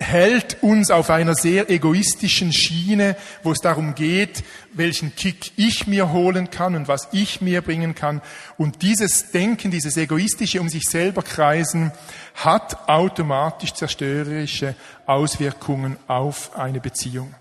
[0.00, 6.10] hält uns auf einer sehr egoistischen Schiene, wo es darum geht, welchen Kick ich mir
[6.10, 8.22] holen kann und was ich mir bringen kann.
[8.56, 11.92] Und dieses Denken, dieses egoistische um sich selber kreisen,
[12.34, 14.74] hat automatisch zerstörerische
[15.06, 17.34] Auswirkungen auf eine Beziehung.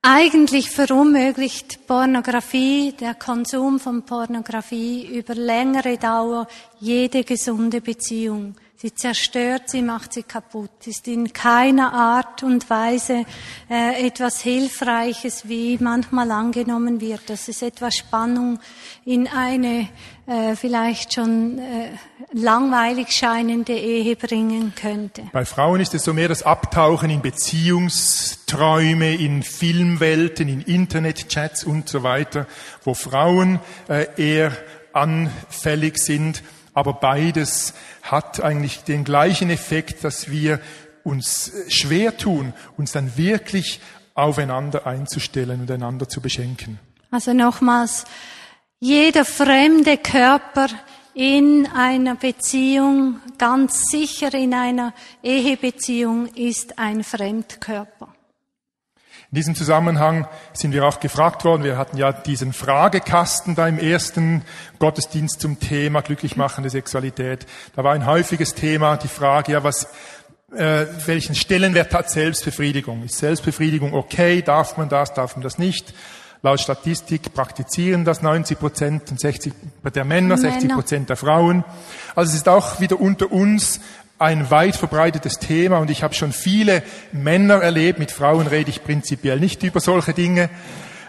[0.00, 6.46] Eigentlich verunmöglicht Pornografie, der Konsum von Pornografie über längere Dauer
[6.78, 8.54] jede gesunde Beziehung.
[8.78, 10.86] Sie zerstört sie, macht sie kaputt.
[10.86, 13.24] Ist in keiner Art und Weise
[13.70, 18.58] äh, etwas Hilfreiches, wie manchmal angenommen wird, dass es etwas Spannung
[19.06, 19.88] in eine
[20.26, 21.88] äh, vielleicht schon äh,
[22.34, 25.22] langweilig scheinende Ehe bringen könnte.
[25.32, 31.88] Bei Frauen ist es so mehr das Abtauchen in Beziehungsträume, in Filmwelten, in Internetchats und
[31.88, 32.46] so weiter,
[32.84, 33.58] wo Frauen
[33.88, 34.52] äh, eher
[34.92, 36.42] anfällig sind
[36.76, 40.60] aber beides hat eigentlich den gleichen Effekt, dass wir
[41.04, 43.80] uns schwer tun, uns dann wirklich
[44.12, 46.78] aufeinander einzustellen und einander zu beschenken.
[47.10, 48.04] Also nochmals,
[48.78, 50.66] jeder fremde Körper
[51.14, 58.15] in einer Beziehung, ganz sicher in einer Ehebeziehung, ist ein Fremdkörper.
[59.32, 63.78] In diesem Zusammenhang sind wir auch gefragt worden, wir hatten ja diesen Fragekasten da im
[63.78, 64.42] ersten
[64.78, 67.44] Gottesdienst zum Thema glücklichmachende Sexualität.
[67.74, 69.88] Da war ein häufiges Thema die Frage, ja, was,
[70.54, 73.02] äh, welchen Stellenwert hat Selbstbefriedigung?
[73.02, 74.42] Ist Selbstbefriedigung okay?
[74.42, 75.12] Darf man das?
[75.12, 75.92] Darf man das nicht?
[76.42, 79.52] Laut Statistik praktizieren das 90 Prozent und 60
[79.92, 81.64] der Männer, 60 Prozent der Frauen.
[82.14, 83.80] Also es ist auch wieder unter uns
[84.18, 88.82] ein weit verbreitetes Thema und ich habe schon viele Männer erlebt, mit Frauen rede ich
[88.82, 90.48] prinzipiell nicht über solche Dinge,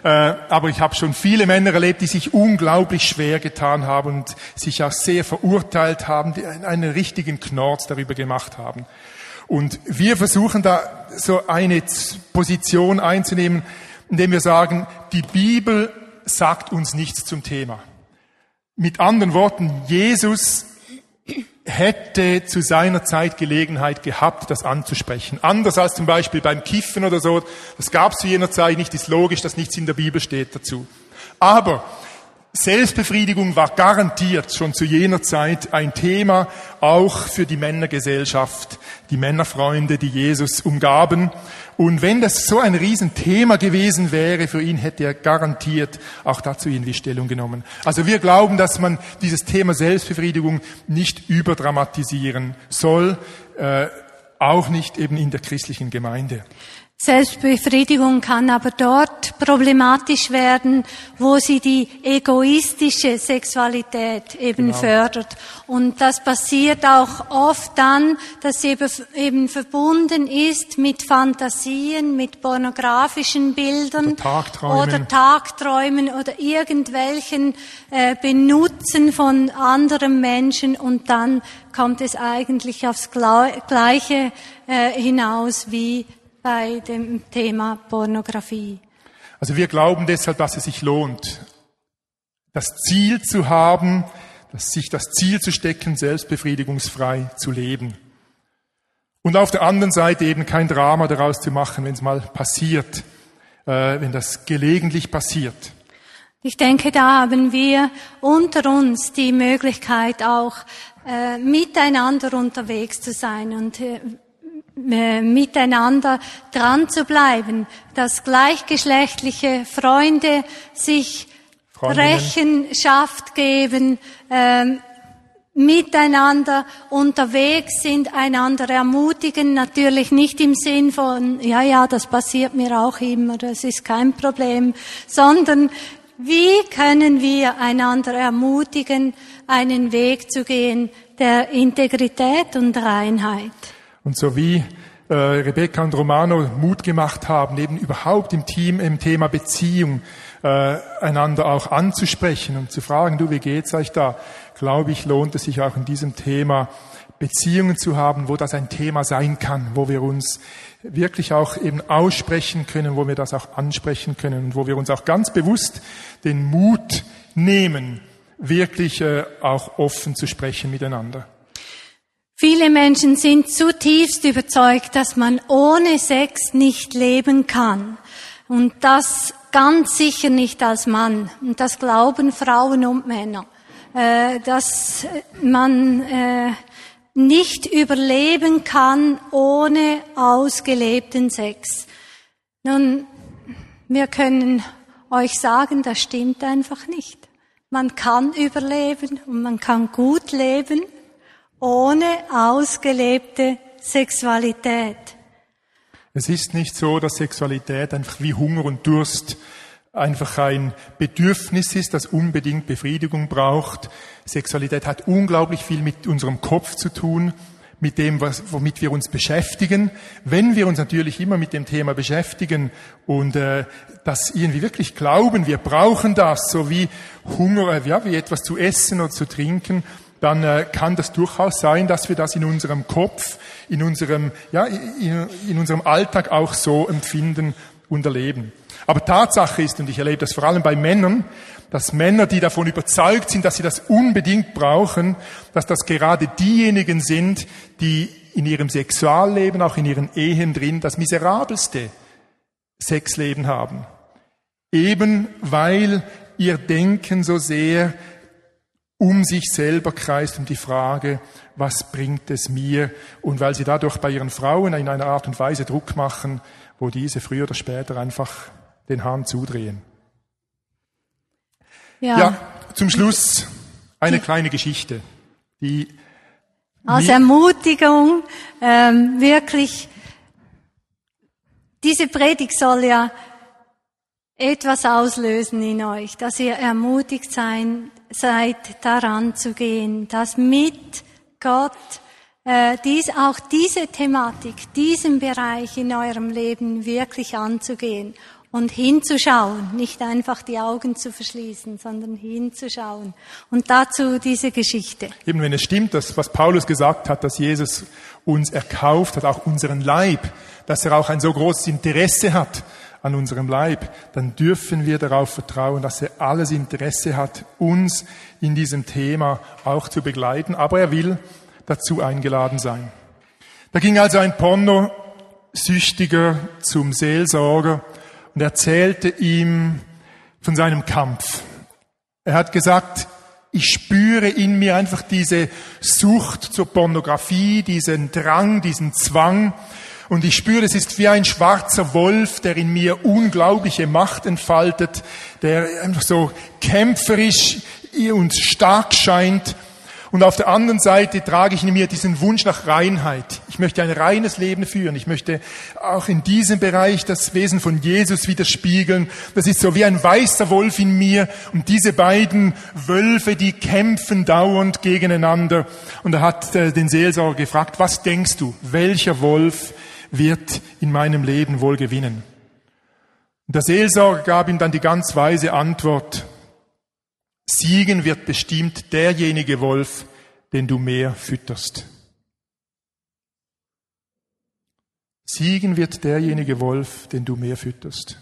[0.04, 4.36] äh, aber ich habe schon viele Männer erlebt, die sich unglaublich schwer getan haben und
[4.54, 8.86] sich auch sehr verurteilt haben, die einen richtigen Knorz darüber gemacht haben.
[9.46, 11.82] Und wir versuchen da so eine
[12.34, 13.62] Position einzunehmen,
[14.10, 15.90] indem wir sagen, die Bibel
[16.26, 17.82] sagt uns nichts zum Thema.
[18.76, 20.66] Mit anderen Worten, Jesus
[21.64, 25.38] hätte zu seiner Zeit Gelegenheit gehabt, das anzusprechen.
[25.42, 27.42] Anders als zum Beispiel beim Kiffen oder so.
[27.76, 30.54] Das gab es zu jener Zeit nicht, ist logisch, dass nichts in der Bibel steht
[30.54, 30.86] dazu.
[31.38, 31.84] Aber
[32.54, 36.48] Selbstbefriedigung war garantiert schon zu jener Zeit ein Thema,
[36.80, 38.78] auch für die Männergesellschaft,
[39.10, 41.30] die Männerfreunde, die Jesus umgaben.
[41.76, 46.70] Und wenn das so ein Riesenthema gewesen wäre für ihn, hätte er garantiert auch dazu
[46.70, 47.64] irgendwie Stellung genommen.
[47.84, 53.18] Also wir glauben, dass man dieses Thema Selbstbefriedigung nicht überdramatisieren soll,
[53.58, 53.86] äh,
[54.38, 56.44] auch nicht eben in der christlichen Gemeinde.
[57.00, 60.82] Selbstbefriedigung kann aber dort problematisch werden,
[61.16, 64.78] wo sie die egoistische Sexualität eben genau.
[64.78, 65.36] fördert.
[65.68, 68.76] Und das passiert auch oft dann, dass sie
[69.14, 77.54] eben verbunden ist mit Fantasien, mit pornografischen Bildern oder Tagträumen oder, Tagträumen oder irgendwelchen
[77.92, 84.32] äh, Benutzen von anderen Menschen und dann kommt es eigentlich aufs Gleiche
[84.66, 86.04] äh, hinaus wie
[86.48, 88.78] bei dem Thema Pornografie.
[89.38, 91.42] Also wir glauben deshalb, dass es sich lohnt,
[92.54, 94.04] das Ziel zu haben,
[94.50, 97.98] dass sich das Ziel zu stecken, selbstbefriedigungsfrei zu leben.
[99.20, 103.04] Und auf der anderen Seite eben kein Drama daraus zu machen, wenn es mal passiert,
[103.66, 105.72] äh, wenn das gelegentlich passiert.
[106.42, 107.90] Ich denke, da haben wir
[108.22, 110.56] unter uns die Möglichkeit auch
[111.06, 114.00] äh, miteinander unterwegs zu sein und äh,
[114.86, 116.20] miteinander
[116.52, 121.26] dran zu bleiben, dass gleichgeschlechtliche Freunde sich
[121.82, 123.98] Rechenschaft geben,
[124.30, 124.80] ähm,
[125.54, 132.78] miteinander unterwegs sind, einander ermutigen, natürlich nicht im Sinn von, ja, ja, das passiert mir
[132.78, 134.72] auch immer, das ist kein Problem,
[135.08, 135.70] sondern
[136.16, 139.14] wie können wir einander ermutigen,
[139.48, 143.50] einen Weg zu gehen der Integrität und Reinheit?
[144.08, 144.64] Und so wie
[145.10, 150.00] äh, Rebecca und Romano Mut gemacht haben, eben überhaupt im Team im Thema Beziehung
[150.42, 154.16] äh, einander auch anzusprechen und zu fragen, du, wie geht's euch da?
[154.58, 156.70] glaube ich, lohnt es sich auch in diesem Thema
[157.18, 160.40] Beziehungen zu haben, wo das ein Thema sein kann, wo wir uns
[160.82, 164.88] wirklich auch eben aussprechen können, wo wir das auch ansprechen können und wo wir uns
[164.88, 165.82] auch ganz bewusst
[166.24, 168.00] den Mut nehmen,
[168.38, 171.26] wirklich äh, auch offen zu sprechen miteinander.
[172.40, 177.98] Viele Menschen sind zutiefst überzeugt, dass man ohne Sex nicht leben kann.
[178.46, 181.32] Und das ganz sicher nicht als Mann.
[181.40, 183.44] Und das glauben Frauen und Männer.
[183.92, 185.04] Äh, dass
[185.42, 186.52] man äh,
[187.12, 191.88] nicht überleben kann ohne ausgelebten Sex.
[192.62, 193.04] Nun,
[193.88, 194.62] wir können
[195.10, 197.18] euch sagen, das stimmt einfach nicht.
[197.70, 200.82] Man kann überleben und man kann gut leben
[201.60, 204.96] ohne ausgelebte Sexualität.
[206.14, 209.36] Es ist nicht so, dass Sexualität einfach wie Hunger und Durst
[209.92, 213.90] einfach ein Bedürfnis ist, das unbedingt Befriedigung braucht.
[214.24, 217.32] Sexualität hat unglaublich viel mit unserem Kopf zu tun,
[217.80, 219.90] mit dem, was, womit wir uns beschäftigen.
[220.24, 222.70] Wenn wir uns natürlich immer mit dem Thema beschäftigen
[223.06, 223.64] und äh,
[224.04, 226.88] das irgendwie wirklich glauben, wir brauchen das, so wie
[227.38, 229.84] Hunger, äh, ja, wie etwas zu essen oder zu trinken,
[230.20, 234.64] dann äh, kann das durchaus sein, dass wir das in unserem Kopf, in unserem, ja,
[234.64, 237.54] in, in unserem Alltag auch so empfinden
[237.88, 238.52] und erleben.
[238.86, 241.24] Aber Tatsache ist, und ich erlebe das vor allem bei Männern,
[241.70, 245.16] dass Männer, die davon überzeugt sind, dass sie das unbedingt brauchen,
[245.52, 247.46] dass das gerade diejenigen sind,
[247.80, 251.90] die in ihrem Sexualleben, auch in ihren Ehen drin, das miserabelste
[252.82, 253.86] Sexleben haben.
[254.72, 256.02] Eben weil
[256.38, 257.94] ihr Denken so sehr
[258.98, 261.20] um sich selber kreist und die Frage,
[261.54, 262.90] was bringt es mir?
[263.22, 266.40] Und weil sie dadurch bei ihren Frauen in einer Art und Weise Druck machen,
[266.80, 268.50] wo diese früher oder später einfach
[268.88, 269.82] den Hahn zudrehen.
[272.00, 272.36] Ja, ja
[272.74, 273.46] zum Schluss
[274.00, 275.00] eine kleine Geschichte,
[275.60, 275.88] die
[276.84, 278.22] als Ermutigung
[278.60, 279.88] ähm, wirklich
[281.84, 283.10] diese Predigt soll ja
[284.36, 291.04] etwas auslösen in euch, dass ihr ermutigt sein, seid, daran zu gehen, dass mit
[291.40, 291.72] Gott
[292.44, 298.14] äh, dies, auch diese Thematik, diesen Bereich in eurem Leben wirklich anzugehen
[298.50, 303.12] und hinzuschauen, nicht einfach die Augen zu verschließen, sondern hinzuschauen.
[303.50, 305.10] Und dazu diese Geschichte.
[305.26, 307.84] Eben wenn es stimmt, dass, was Paulus gesagt hat, dass Jesus
[308.24, 310.32] uns erkauft hat, auch unseren Leib,
[310.66, 312.62] dass er auch ein so großes Interesse hat
[313.02, 318.04] an unserem Leib, dann dürfen wir darauf vertrauen, dass er alles Interesse hat, uns
[318.40, 320.54] in diesem Thema auch zu begleiten.
[320.54, 321.18] Aber er will
[321.66, 322.90] dazu eingeladen sein.
[323.72, 327.84] Da ging also ein Pornosüchtiger zum Seelsorger
[328.34, 329.80] und erzählte ihm
[330.40, 331.42] von seinem Kampf.
[332.24, 333.08] Er hat gesagt,
[333.52, 335.48] ich spüre in mir einfach diese
[335.80, 339.54] Sucht zur Pornografie, diesen Drang, diesen Zwang.
[340.08, 345.02] Und ich spüre, es ist wie ein schwarzer Wolf, der in mir unglaubliche Macht entfaltet,
[345.42, 347.58] der einfach so kämpferisch
[348.12, 349.54] und stark scheint.
[350.10, 353.42] Und auf der anderen Seite trage ich in mir diesen Wunsch nach Reinheit.
[353.48, 354.96] Ich möchte ein reines Leben führen.
[354.96, 355.40] Ich möchte
[355.78, 359.10] auch in diesem Bereich das Wesen von Jesus widerspiegeln.
[359.34, 361.28] Das ist so wie ein weißer Wolf in mir.
[361.52, 365.66] Und diese beiden Wölfe, die kämpfen dauernd gegeneinander.
[366.02, 369.74] Und er hat äh, den Seelsorger gefragt, was denkst du, welcher Wolf
[370.10, 372.22] wird in meinem Leben wohl gewinnen?
[373.46, 376.26] Und der Seelsorger gab ihm dann die ganz weise Antwort,
[377.50, 380.04] Siegen wird bestimmt derjenige Wolf,
[380.52, 381.86] den du mehr fütterst.
[385.24, 388.18] Siegen wird derjenige Wolf, den du mehr fütterst.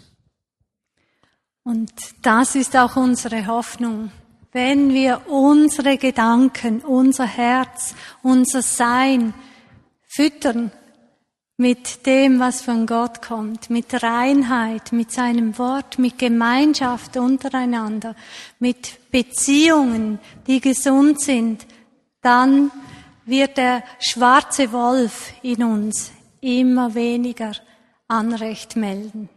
[1.63, 4.11] Und das ist auch unsere Hoffnung.
[4.53, 9.33] Wenn wir unsere Gedanken, unser Herz, unser Sein
[10.07, 10.71] füttern
[11.57, 18.15] mit dem, was von Gott kommt, mit Reinheit, mit seinem Wort, mit Gemeinschaft untereinander,
[18.59, 21.65] mit Beziehungen, die gesund sind,
[22.21, 22.71] dann
[23.25, 27.53] wird der schwarze Wolf in uns immer weniger
[28.07, 29.29] Anrecht melden.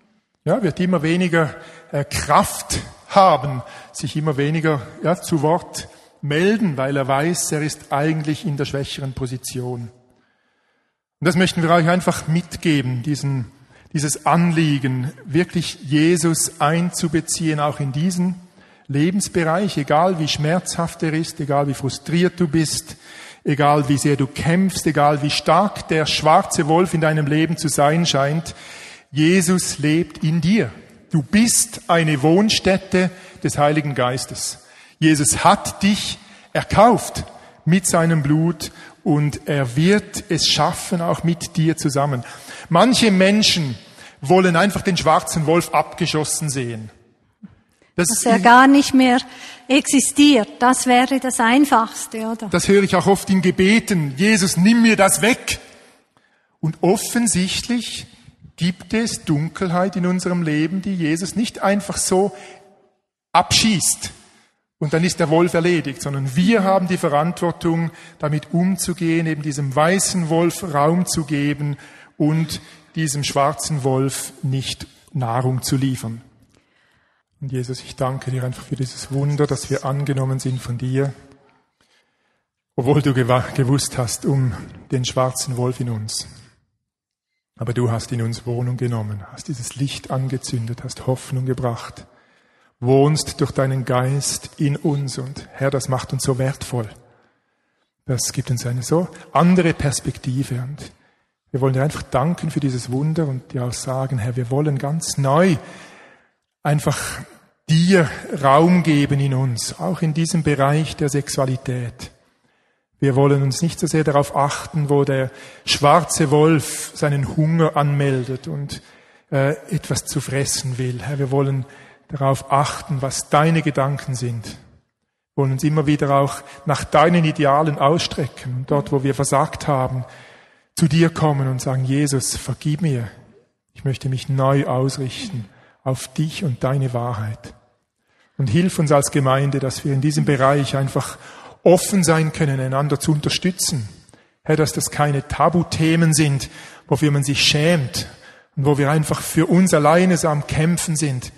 [0.45, 1.55] Ja, wird immer weniger
[1.91, 3.63] äh, Kraft haben,
[3.93, 5.89] sich immer weniger ja, zu Wort
[6.21, 9.91] melden, weil er weiß, er ist eigentlich in der schwächeren Position.
[11.21, 13.45] Und das möchten wir euch einfach mitgeben, diesen,
[13.93, 18.37] dieses Anliegen, wirklich Jesus einzubeziehen, auch in diesen
[18.89, 22.97] Lebensbereich, egal wie schmerzhaft er ist, egal wie frustriert du bist,
[23.45, 27.69] egal wie sehr du kämpfst, egal wie stark der schwarze Wolf in deinem Leben zu
[27.69, 28.55] sein scheint,
[29.13, 30.71] Jesus lebt in dir.
[31.11, 33.11] Du bist eine Wohnstätte
[33.45, 34.61] des Heiligen Geistes.
[34.99, 36.17] Jesus hat dich
[36.55, 37.25] erkauft
[37.67, 38.73] mit seinem Blut
[39.03, 42.25] und er wird es schaffen, auch mit dir zusammen.
[42.69, 43.77] Manche Menschen
[44.21, 46.91] wollen einfach den schwarzen Wolf abgeschossen sehen.
[47.97, 49.19] Das dass er gar nicht mehr
[49.69, 50.49] existiert.
[50.59, 52.49] Das wäre das Einfachste, oder?
[52.51, 54.15] Das höre ich auch oft in Gebeten.
[54.17, 55.59] Jesus, nimm mir das weg.
[56.61, 58.07] Und offensichtlich
[58.57, 62.33] gibt es Dunkelheit in unserem Leben, die Jesus nicht einfach so
[63.33, 64.13] abschießt
[64.81, 69.77] und dann ist der Wolf erledigt, sondern wir haben die Verantwortung, damit umzugehen, eben diesem
[69.77, 71.77] weißen Wolf Raum zu geben
[72.17, 72.63] und
[72.97, 76.23] diesem schwarzen Wolf nicht Nahrung zu liefern.
[77.43, 81.13] Und Jesus, ich danke dir einfach für dieses Wunder, dass wir angenommen sind von dir,
[82.75, 84.55] obwohl du gewusst hast um
[84.91, 86.27] den schwarzen Wolf in uns.
[87.57, 92.07] Aber du hast in uns Wohnung genommen, hast dieses Licht angezündet, hast Hoffnung gebracht,
[92.81, 96.89] wohnst durch deinen Geist in uns und Herr, das macht uns so wertvoll.
[98.07, 100.91] Das gibt uns eine so andere Perspektive und
[101.53, 104.79] wir wollen dir einfach danken für dieses Wunder und dir auch sagen, Herr, wir wollen
[104.79, 105.57] ganz neu
[106.63, 106.99] einfach
[107.69, 108.09] dir
[108.43, 112.11] Raum geben in uns, auch in diesem Bereich der Sexualität.
[112.99, 115.31] Wir wollen uns nicht so sehr darauf achten, wo der
[115.65, 118.83] schwarze Wolf seinen Hunger anmeldet und
[119.33, 121.01] äh, etwas zu fressen will.
[121.03, 121.65] Herr, wir wollen
[122.11, 124.47] darauf achten, was deine Gedanken sind.
[124.47, 130.05] Wir wollen uns immer wieder auch nach deinen Idealen ausstrecken dort, wo wir versagt haben,
[130.75, 133.09] zu dir kommen und sagen, Jesus, vergib mir.
[133.75, 135.49] Ich möchte mich neu ausrichten
[135.85, 137.55] auf dich und deine Wahrheit.
[138.37, 141.19] Und hilf uns als Gemeinde, dass wir in diesem Bereich einfach
[141.63, 143.89] offen sein können, einander zu unterstützen.
[144.43, 146.49] Herr, dass das keine Tabuthemen sind,
[146.89, 148.07] wofür man sich schämt
[148.57, 151.33] und wo wir einfach für uns alleine am Kämpfen sind.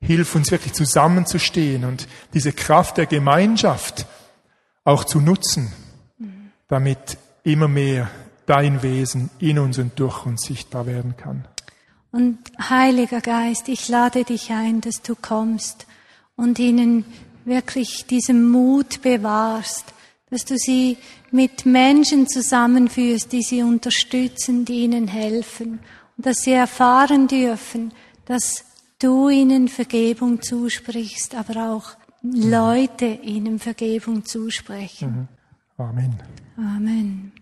[0.00, 4.06] Hilf uns wirklich zusammenzustehen und diese Kraft der Gemeinschaft
[4.84, 5.72] auch zu nutzen,
[6.68, 8.10] damit immer mehr
[8.46, 11.46] dein Wesen in uns und durch uns sichtbar werden kann.
[12.12, 12.38] Und
[12.70, 15.86] Heiliger Geist, ich lade dich ein, dass du kommst
[16.36, 17.04] und ihnen
[17.44, 19.84] wirklich diesen Mut bewahrst,
[20.30, 20.98] dass du sie
[21.30, 25.80] mit Menschen zusammenführst, die sie unterstützen, die ihnen helfen
[26.16, 27.92] und dass sie erfahren dürfen,
[28.24, 28.64] dass
[28.98, 35.28] du ihnen Vergebung zusprichst, aber auch Leute ihnen Vergebung zusprechen.
[35.78, 35.84] Mhm.
[35.84, 36.14] Amen.
[36.56, 37.32] Amen.